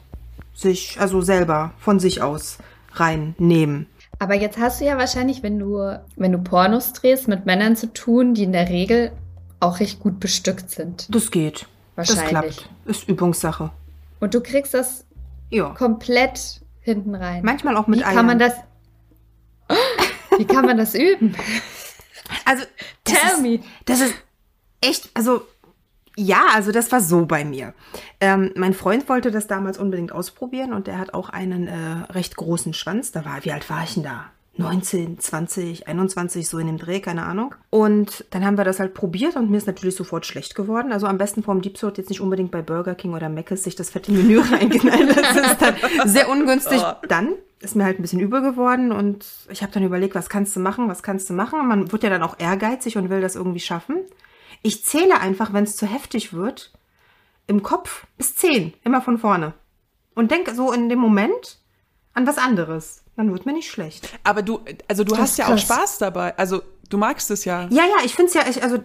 sich, 0.54 0.96
also 1.00 1.22
selber 1.22 1.72
von 1.78 1.98
sich 1.98 2.22
aus 2.22 2.58
reinnehmen. 2.92 3.86
Aber 4.20 4.36
jetzt 4.36 4.58
hast 4.58 4.80
du 4.80 4.84
ja 4.84 4.96
wahrscheinlich, 4.96 5.42
wenn 5.42 5.58
du, 5.58 6.00
wenn 6.14 6.30
du 6.30 6.38
Pornos 6.38 6.92
drehst, 6.92 7.26
mit 7.26 7.46
Männern 7.46 7.74
zu 7.74 7.92
tun, 7.92 8.34
die 8.34 8.44
in 8.44 8.52
der 8.52 8.68
Regel 8.68 9.10
auch 9.60 9.80
recht 9.80 10.00
gut 10.00 10.20
bestückt 10.20 10.70
sind. 10.70 11.06
Das 11.14 11.30
geht. 11.30 11.66
Wahrscheinlich. 11.94 12.30
Das 12.30 12.56
klappt. 12.56 12.70
Ist 12.84 13.08
Übungssache. 13.08 13.70
Und 14.20 14.34
du 14.34 14.40
kriegst 14.40 14.74
das 14.74 15.04
ja. 15.50 15.70
komplett 15.70 16.60
hinten 16.80 17.14
rein. 17.14 17.42
Manchmal 17.44 17.76
auch 17.76 17.86
mit 17.86 18.00
Wie 18.00 18.04
Eiern. 18.04 18.16
kann 18.16 18.26
man 18.26 18.38
das? 18.38 18.54
Wie 20.38 20.44
kann 20.44 20.64
man 20.66 20.76
das 20.76 20.94
üben? 20.94 21.34
Also 22.44 22.64
tell 23.04 23.34
ist, 23.34 23.42
me. 23.42 23.60
Das 23.84 24.00
ist 24.00 24.14
echt, 24.80 25.10
also 25.14 25.42
ja, 26.16 26.46
also 26.54 26.72
das 26.72 26.90
war 26.92 27.00
so 27.00 27.26
bei 27.26 27.44
mir. 27.44 27.74
Ähm, 28.20 28.52
mein 28.56 28.72
Freund 28.72 29.08
wollte 29.08 29.30
das 29.30 29.46
damals 29.46 29.78
unbedingt 29.78 30.12
ausprobieren 30.12 30.72
und 30.72 30.86
der 30.86 30.98
hat 30.98 31.12
auch 31.12 31.28
einen 31.28 31.68
äh, 31.68 32.12
recht 32.12 32.36
großen 32.36 32.72
Schwanz. 32.72 33.12
Da 33.12 33.24
war, 33.24 33.44
wie 33.44 33.52
alt 33.52 33.68
war 33.68 33.84
ich 33.84 33.94
denn 33.94 34.02
da? 34.02 34.30
19, 34.58 35.18
20, 35.18 35.88
21, 35.88 36.48
so 36.48 36.58
in 36.58 36.66
dem 36.66 36.78
Dreh, 36.78 37.00
keine 37.00 37.24
Ahnung. 37.24 37.54
Und 37.70 38.24
dann 38.30 38.44
haben 38.44 38.56
wir 38.56 38.64
das 38.64 38.80
halt 38.80 38.94
probiert 38.94 39.36
und 39.36 39.50
mir 39.50 39.58
ist 39.58 39.66
natürlich 39.66 39.96
sofort 39.96 40.24
schlecht 40.24 40.54
geworden. 40.54 40.92
Also 40.92 41.06
am 41.06 41.18
besten 41.18 41.42
vom 41.42 41.60
Deep 41.60 41.74
Throat 41.74 41.98
jetzt 41.98 42.08
nicht 42.08 42.20
unbedingt 42.20 42.50
bei 42.50 42.62
Burger 42.62 42.94
King 42.94 43.14
oder 43.14 43.28
Mc's 43.28 43.64
sich 43.64 43.76
das 43.76 43.90
fette 43.90 44.12
Menü 44.12 44.38
reinknallen. 44.50 45.08
Das 45.08 45.36
ist 45.36 45.60
dann 45.60 45.74
sehr 46.08 46.28
ungünstig. 46.28 46.80
Dann 47.08 47.34
ist 47.60 47.76
mir 47.76 47.84
halt 47.84 47.98
ein 47.98 48.02
bisschen 48.02 48.20
übel 48.20 48.42
geworden 48.42 48.92
und 48.92 49.26
ich 49.50 49.62
habe 49.62 49.72
dann 49.72 49.84
überlegt, 49.84 50.14
was 50.14 50.28
kannst 50.28 50.54
du 50.56 50.60
machen, 50.60 50.88
was 50.88 51.02
kannst 51.02 51.28
du 51.28 51.34
machen. 51.34 51.66
Man 51.66 51.92
wird 51.92 52.02
ja 52.02 52.10
dann 52.10 52.22
auch 52.22 52.38
ehrgeizig 52.38 52.96
und 52.96 53.10
will 53.10 53.20
das 53.20 53.36
irgendwie 53.36 53.60
schaffen. 53.60 53.96
Ich 54.62 54.84
zähle 54.84 55.20
einfach, 55.20 55.52
wenn 55.52 55.64
es 55.64 55.76
zu 55.76 55.86
heftig 55.86 56.32
wird, 56.32 56.72
im 57.46 57.62
Kopf 57.62 58.06
bis 58.16 58.34
zehn, 58.34 58.74
immer 58.84 59.00
von 59.02 59.18
vorne. 59.18 59.54
Und 60.14 60.30
denke 60.30 60.54
so 60.54 60.72
in 60.72 60.88
dem 60.88 60.98
Moment 60.98 61.58
an 62.16 62.26
was 62.26 62.38
anderes. 62.38 63.02
Dann 63.16 63.32
wird 63.32 63.46
mir 63.46 63.52
nicht 63.52 63.70
schlecht. 63.70 64.08
Aber 64.24 64.42
du, 64.42 64.60
also 64.88 65.04
du 65.04 65.10
Das 65.10 65.20
hast 65.20 65.38
ja 65.38 65.46
auch 65.46 65.50
krass. 65.50 65.62
Spaß 65.62 65.98
dabei. 65.98 66.36
Also 66.36 66.62
du 66.90 66.98
magst 66.98 67.30
es 67.30 67.44
ja. 67.44 67.68
Ja, 67.70 67.84
ja, 67.84 68.04
ich 68.04 68.14
finde 68.14 68.28
es 68.28 68.34
ja, 68.34 68.42
ich, 68.48 68.62
also 68.62 68.78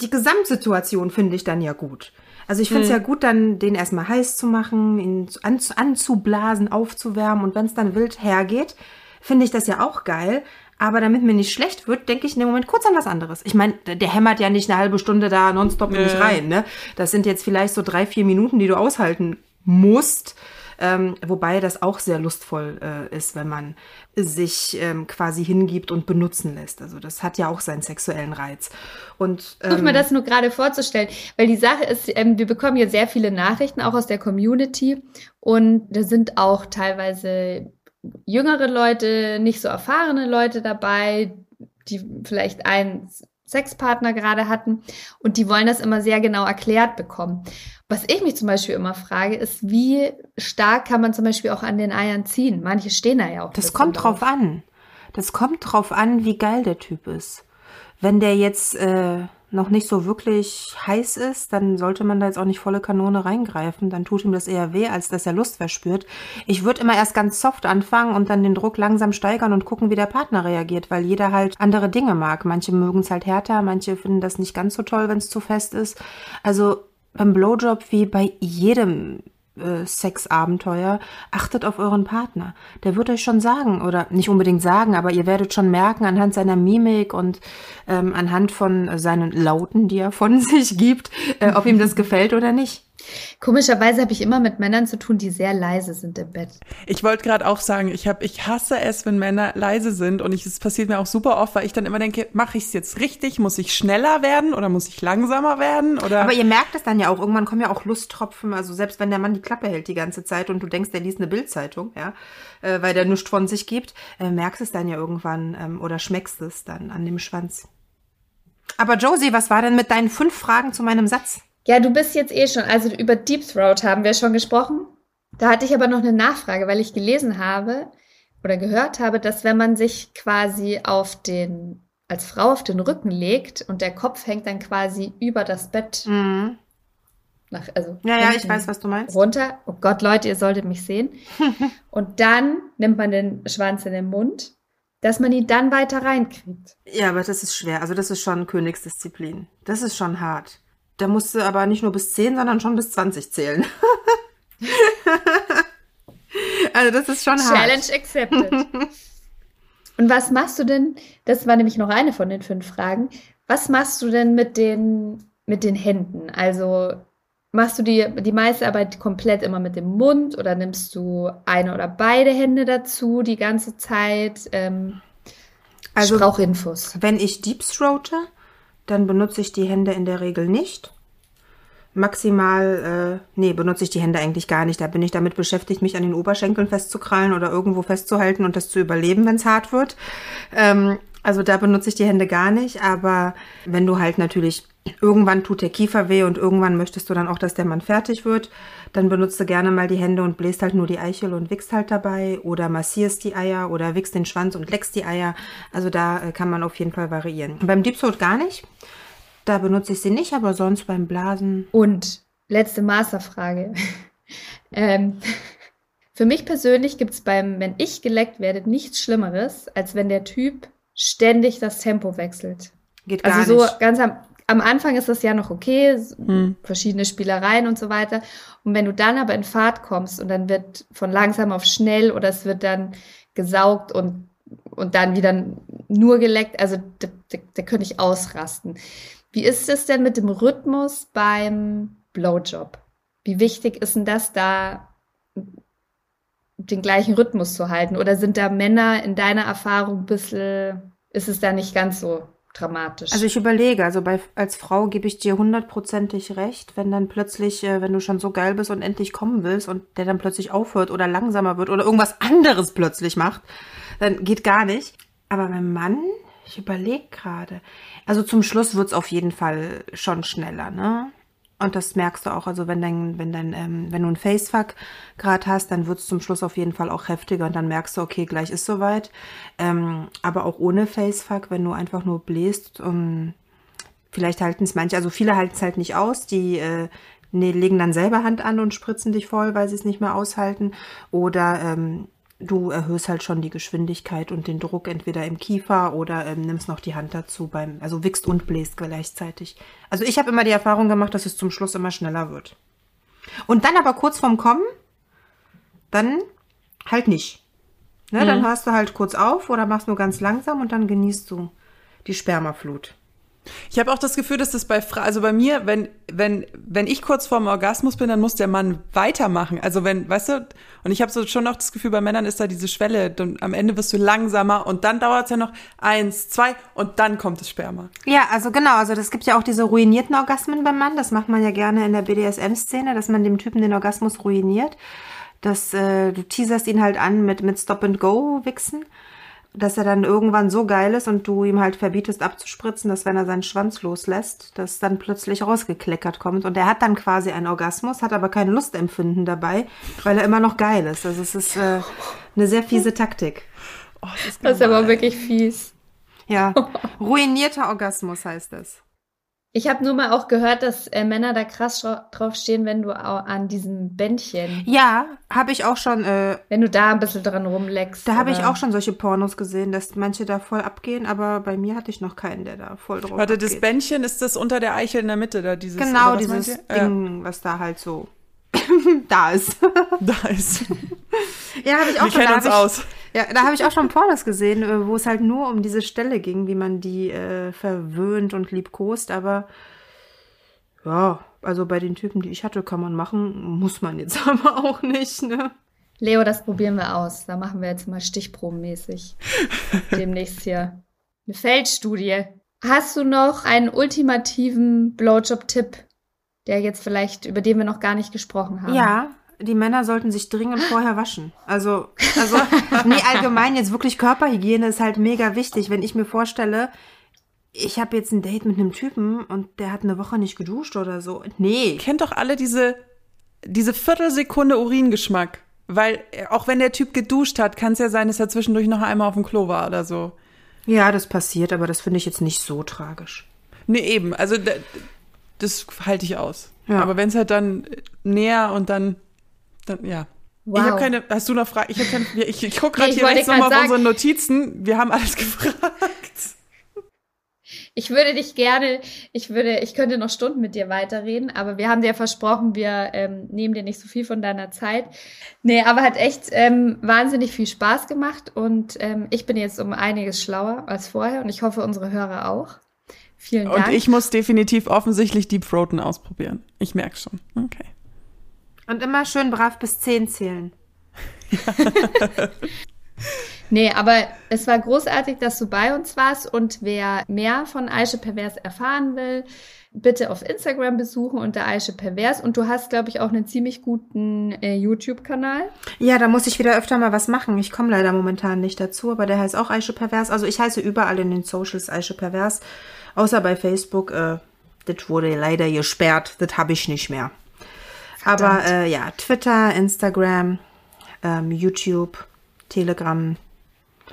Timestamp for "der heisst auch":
489.06-489.50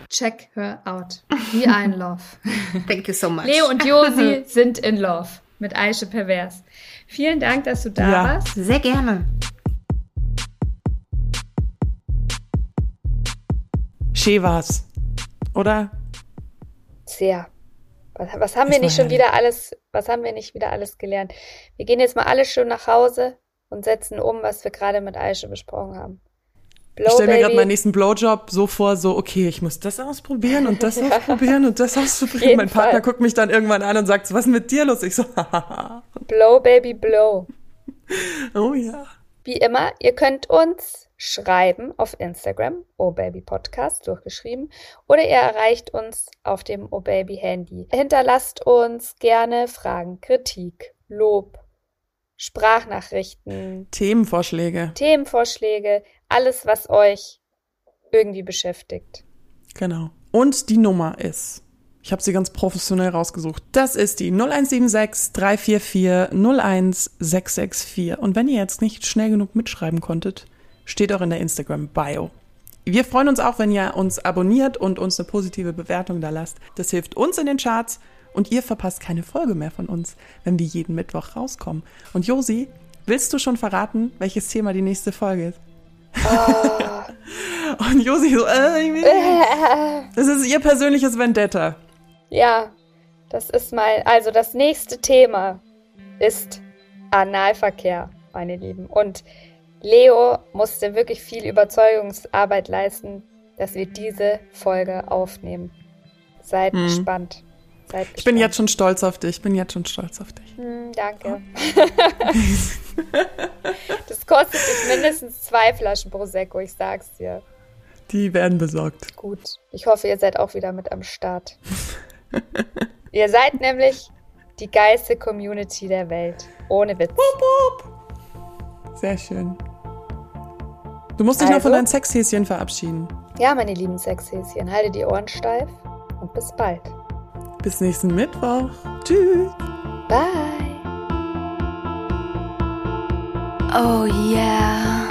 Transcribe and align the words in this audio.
Check 0.10 0.50
her 0.56 0.82
out. 0.86 1.24
We 1.54 1.68
are 1.68 1.84
in 1.84 1.98
love. 1.98 2.22
Thank 2.88 3.08
you 3.08 3.14
so 3.14 3.30
much. 3.30 3.46
Leo 3.46 3.68
und 3.70 3.84
Josi 3.86 4.44
sind 4.48 4.80
in 4.80 4.98
love 4.98 5.30
mit 5.60 5.76
Aische 5.76 6.06
Pervers. 6.08 6.64
Vielen 7.08 7.40
Dank, 7.40 7.64
dass 7.64 7.84
du 7.84 7.92
da 7.92 8.10
ja. 8.10 8.24
warst. 8.24 8.56
Sehr 8.56 8.80
gerne. 8.80 9.26
Schön 14.14 14.44
war's. 14.44 14.86
Oder? 15.56 15.92
Sehr. 17.06 17.48
Was, 18.16 18.28
was 18.38 18.56
haben 18.56 18.70
das 18.70 18.76
wir 18.76 18.86
nicht 18.86 18.96
schon 18.96 19.10
wieder 19.10 19.34
alles, 19.34 19.76
was 19.92 20.10
haben 20.10 20.24
wir 20.24 20.32
nicht 20.32 20.54
wieder 20.54 20.72
alles 20.72 20.98
gelernt? 20.98 21.34
Wir 21.78 21.86
gehen 21.86 22.00
jetzt 22.00 22.16
mal 22.16 22.24
alle 22.24 22.46
schön 22.46 22.68
nach 22.68 22.88
Hause 22.88 23.38
und 23.72 23.84
setzen 23.84 24.20
um, 24.20 24.44
was 24.44 24.64
wir 24.64 24.72
gerade 24.72 25.02
mit 25.02 25.18
Aische 25.18 25.48
besprochen 25.48 25.98
haben. 25.98 26.22
Blow 26.96 27.08
ich 27.08 27.14
stelle 27.14 27.34
mir 27.34 27.40
gerade 27.40 27.56
meinen 27.56 27.70
nächsten 27.70 27.94
Blowjob 27.94 28.50
so 28.52 28.68
vor, 28.68 28.98
so, 28.98 29.18
okay, 29.18 29.48
ich 29.48 29.62
muss 29.62 29.80
das 29.80 30.00
ausprobieren 30.00 30.68
und 30.68 30.84
das 30.84 30.98
ausprobieren 31.02 31.66
und 31.66 31.80
das 31.80 31.98
ausprobieren. 31.98 32.58
Mein 32.58 32.70
Partner 32.70 32.92
Fall. 32.92 33.02
guckt 33.02 33.22
mich 33.22 33.34
dann 33.34 33.50
irgendwann 33.50 33.82
an 33.82 33.98
und 33.98 34.06
sagt, 34.06 34.32
was 34.34 34.46
ist 34.46 34.52
mit 34.52 34.72
dir 34.72 34.86
los? 34.86 35.02
Ich 35.04 35.16
so, 35.16 35.24
Blow, 36.28 36.60
Baby, 36.60 36.94
blow. 36.94 37.48
Oh 38.54 38.74
ja. 38.74 39.06
Wie 39.44 39.58
immer, 39.58 39.92
ihr 40.00 40.14
könnt 40.14 40.50
uns 40.50 41.08
schreiben 41.16 41.94
auf 41.98 42.20
Instagram, 42.20 42.84
obabypodcast 42.98 44.08
durchgeschrieben, 44.08 44.72
oder 45.08 45.24
ihr 45.24 45.38
erreicht 45.38 45.94
uns 45.94 46.30
auf 46.44 46.64
dem 46.64 46.88
obaby-Handy. 46.92 47.88
Hinterlasst 47.92 48.66
uns 48.66 49.16
gerne 49.18 49.68
Fragen, 49.68 50.20
Kritik, 50.20 50.94
Lob, 51.08 51.60
Sprachnachrichten, 52.42 53.86
Themenvorschläge. 53.92 54.94
Themenvorschläge, 54.96 56.04
alles, 56.28 56.66
was 56.66 56.90
euch 56.90 57.40
irgendwie 58.12 58.42
beschäftigt. 58.42 59.24
Genau. 59.76 60.10
Und 60.32 60.70
die 60.70 60.78
Nummer 60.78 61.20
ist, 61.20 61.62
ich 62.02 62.12
habe 62.12 62.24
sie 62.24 62.34
ganz 62.34 62.50
professionell 62.50 63.10
rausgesucht, 63.10 63.62
das 63.74 63.96
ist 63.96 64.20
die 64.20 64.32
0176 64.32 65.34
344 65.34 66.32
01664. 66.32 68.18
Und 68.18 68.36
wenn 68.36 68.48
ihr 68.48 68.58
jetzt 68.58 68.82
nicht 68.82 69.06
schnell 69.06 69.30
genug 69.30 69.56
mitschreiben 69.56 70.02
konntet, 70.02 70.48
steht 70.84 71.14
auch 71.14 71.22
in 71.22 71.30
der 71.30 71.42
Instagram-Bio. 71.42 72.32
Wir 72.86 73.06
freuen 73.06 73.28
uns 73.28 73.40
auch, 73.40 73.60
wenn 73.60 73.72
ihr 73.72 73.94
uns 73.96 74.18
abonniert 74.18 74.78
und 74.78 74.98
uns 74.98 75.20
eine 75.20 75.30
positive 75.30 75.74
Bewertung 75.74 76.22
da 76.22 76.32
lasst. 76.32 76.58
Das 76.74 76.90
hilft 76.90 77.16
uns 77.16 77.38
in 77.38 77.46
den 77.46 77.58
Charts 77.58 78.00
und 78.34 78.52
ihr 78.52 78.64
verpasst 78.64 79.00
keine 79.02 79.24
Folge 79.24 79.56
mehr 79.56 79.72
von 79.72 79.88
uns, 79.88 80.16
wenn 80.44 80.58
wir 80.60 80.66
jeden 80.66 80.96
Mittwoch 80.96 81.36
rauskommen. 81.36 81.84
Und 82.14 82.28
Josi, 82.28 82.68
willst 83.06 83.34
du 83.34 83.40
schon 83.40 83.58
verraten, 83.58 84.12
welches 84.20 84.48
Thema 84.48 84.74
die 84.74 84.82
nächste 84.82 85.12
Folge 85.12 85.48
ist? 85.50 85.60
Oh. 86.26 87.02
Und 87.90 88.02
Josi 88.02 88.36
so, 88.36 88.46
äh, 88.46 88.82
ich 88.84 88.94
will 88.94 89.02
nicht. 89.02 89.08
Das 90.16 90.28
ist 90.28 90.46
ihr 90.46 90.60
persönliches 90.60 91.18
Vendetta. 91.18 91.76
Ja, 92.30 92.72
das 93.30 93.50
ist 93.50 93.72
mein, 93.74 94.06
also 94.06 94.30
das 94.32 94.54
nächste 94.54 94.98
Thema 95.00 95.60
ist 96.20 96.62
Analverkehr, 97.12 98.10
meine 98.34 98.58
Lieben. 98.58 98.88
Und 98.88 99.24
Leo 99.82 100.38
musste 100.54 100.96
wirklich 100.96 101.22
viel 101.22 101.46
Überzeugungsarbeit 101.46 102.68
leisten, 102.68 103.24
dass 103.58 103.74
wir 103.74 103.86
diese 103.86 104.40
Folge 104.52 105.10
aufnehmen. 105.10 105.72
Seid 106.42 106.74
Hm. 106.74 106.84
gespannt. 106.84 107.44
Seid 107.92 108.08
Ich 108.16 108.24
bin 108.24 108.38
jetzt 108.38 108.56
schon 108.56 108.68
stolz 108.68 109.04
auf 109.04 109.18
dich. 109.18 109.38
Ich 109.38 109.42
bin 109.42 109.54
jetzt 109.56 109.74
schon 109.74 109.86
stolz 109.86 110.22
auf 110.22 110.32
dich. 110.34 110.56
Hm, 110.58 110.92
danke. 110.94 111.42
das 114.08 114.26
kostet 114.26 114.54
dich 114.54 114.88
mindestens 114.96 115.42
zwei 115.42 115.74
Flaschen 115.74 116.10
Prosecco, 116.12 116.60
ich 116.60 116.74
sag's 116.74 117.12
dir. 117.18 117.42
Die 118.12 118.34
werden 118.34 118.58
besorgt. 118.58 119.16
Gut. 119.16 119.40
Ich 119.72 119.86
hoffe, 119.86 120.08
ihr 120.08 120.18
seid 120.18 120.38
auch 120.38 120.54
wieder 120.54 120.72
mit 120.72 120.92
am 120.92 121.04
Start. 121.04 121.58
ihr 123.12 123.30
seid 123.30 123.60
nämlich 123.60 124.10
die 124.60 124.70
geilste 124.70 125.16
Community 125.16 125.88
der 125.88 126.10
Welt. 126.10 126.46
Ohne 126.70 126.98
Witz. 127.00 127.12
Sehr 128.96 129.18
schön. 129.18 129.58
Du 131.18 131.24
musst 131.24 131.42
dich 131.42 131.50
noch 131.50 131.62
von 131.62 131.72
Also? 131.72 131.78
deinen 131.78 131.88
Sexhäschen 131.88 132.46
verabschieden. 132.46 133.08
Ja, 133.40 133.56
meine 133.56 133.74
lieben 133.74 133.98
Sexhäschen, 133.98 134.72
haltet 134.72 134.96
die 134.96 135.06
Ohren 135.06 135.28
steif 135.28 135.70
und 136.20 136.34
bis 136.34 136.52
bald. 136.58 136.82
Bis 137.62 137.80
nächsten 137.80 138.16
Mittwoch. 138.16 138.70
Tschüss. 139.04 139.52
Bye. 140.08 140.72
Oh 143.74 144.06
yeah. 144.06 145.11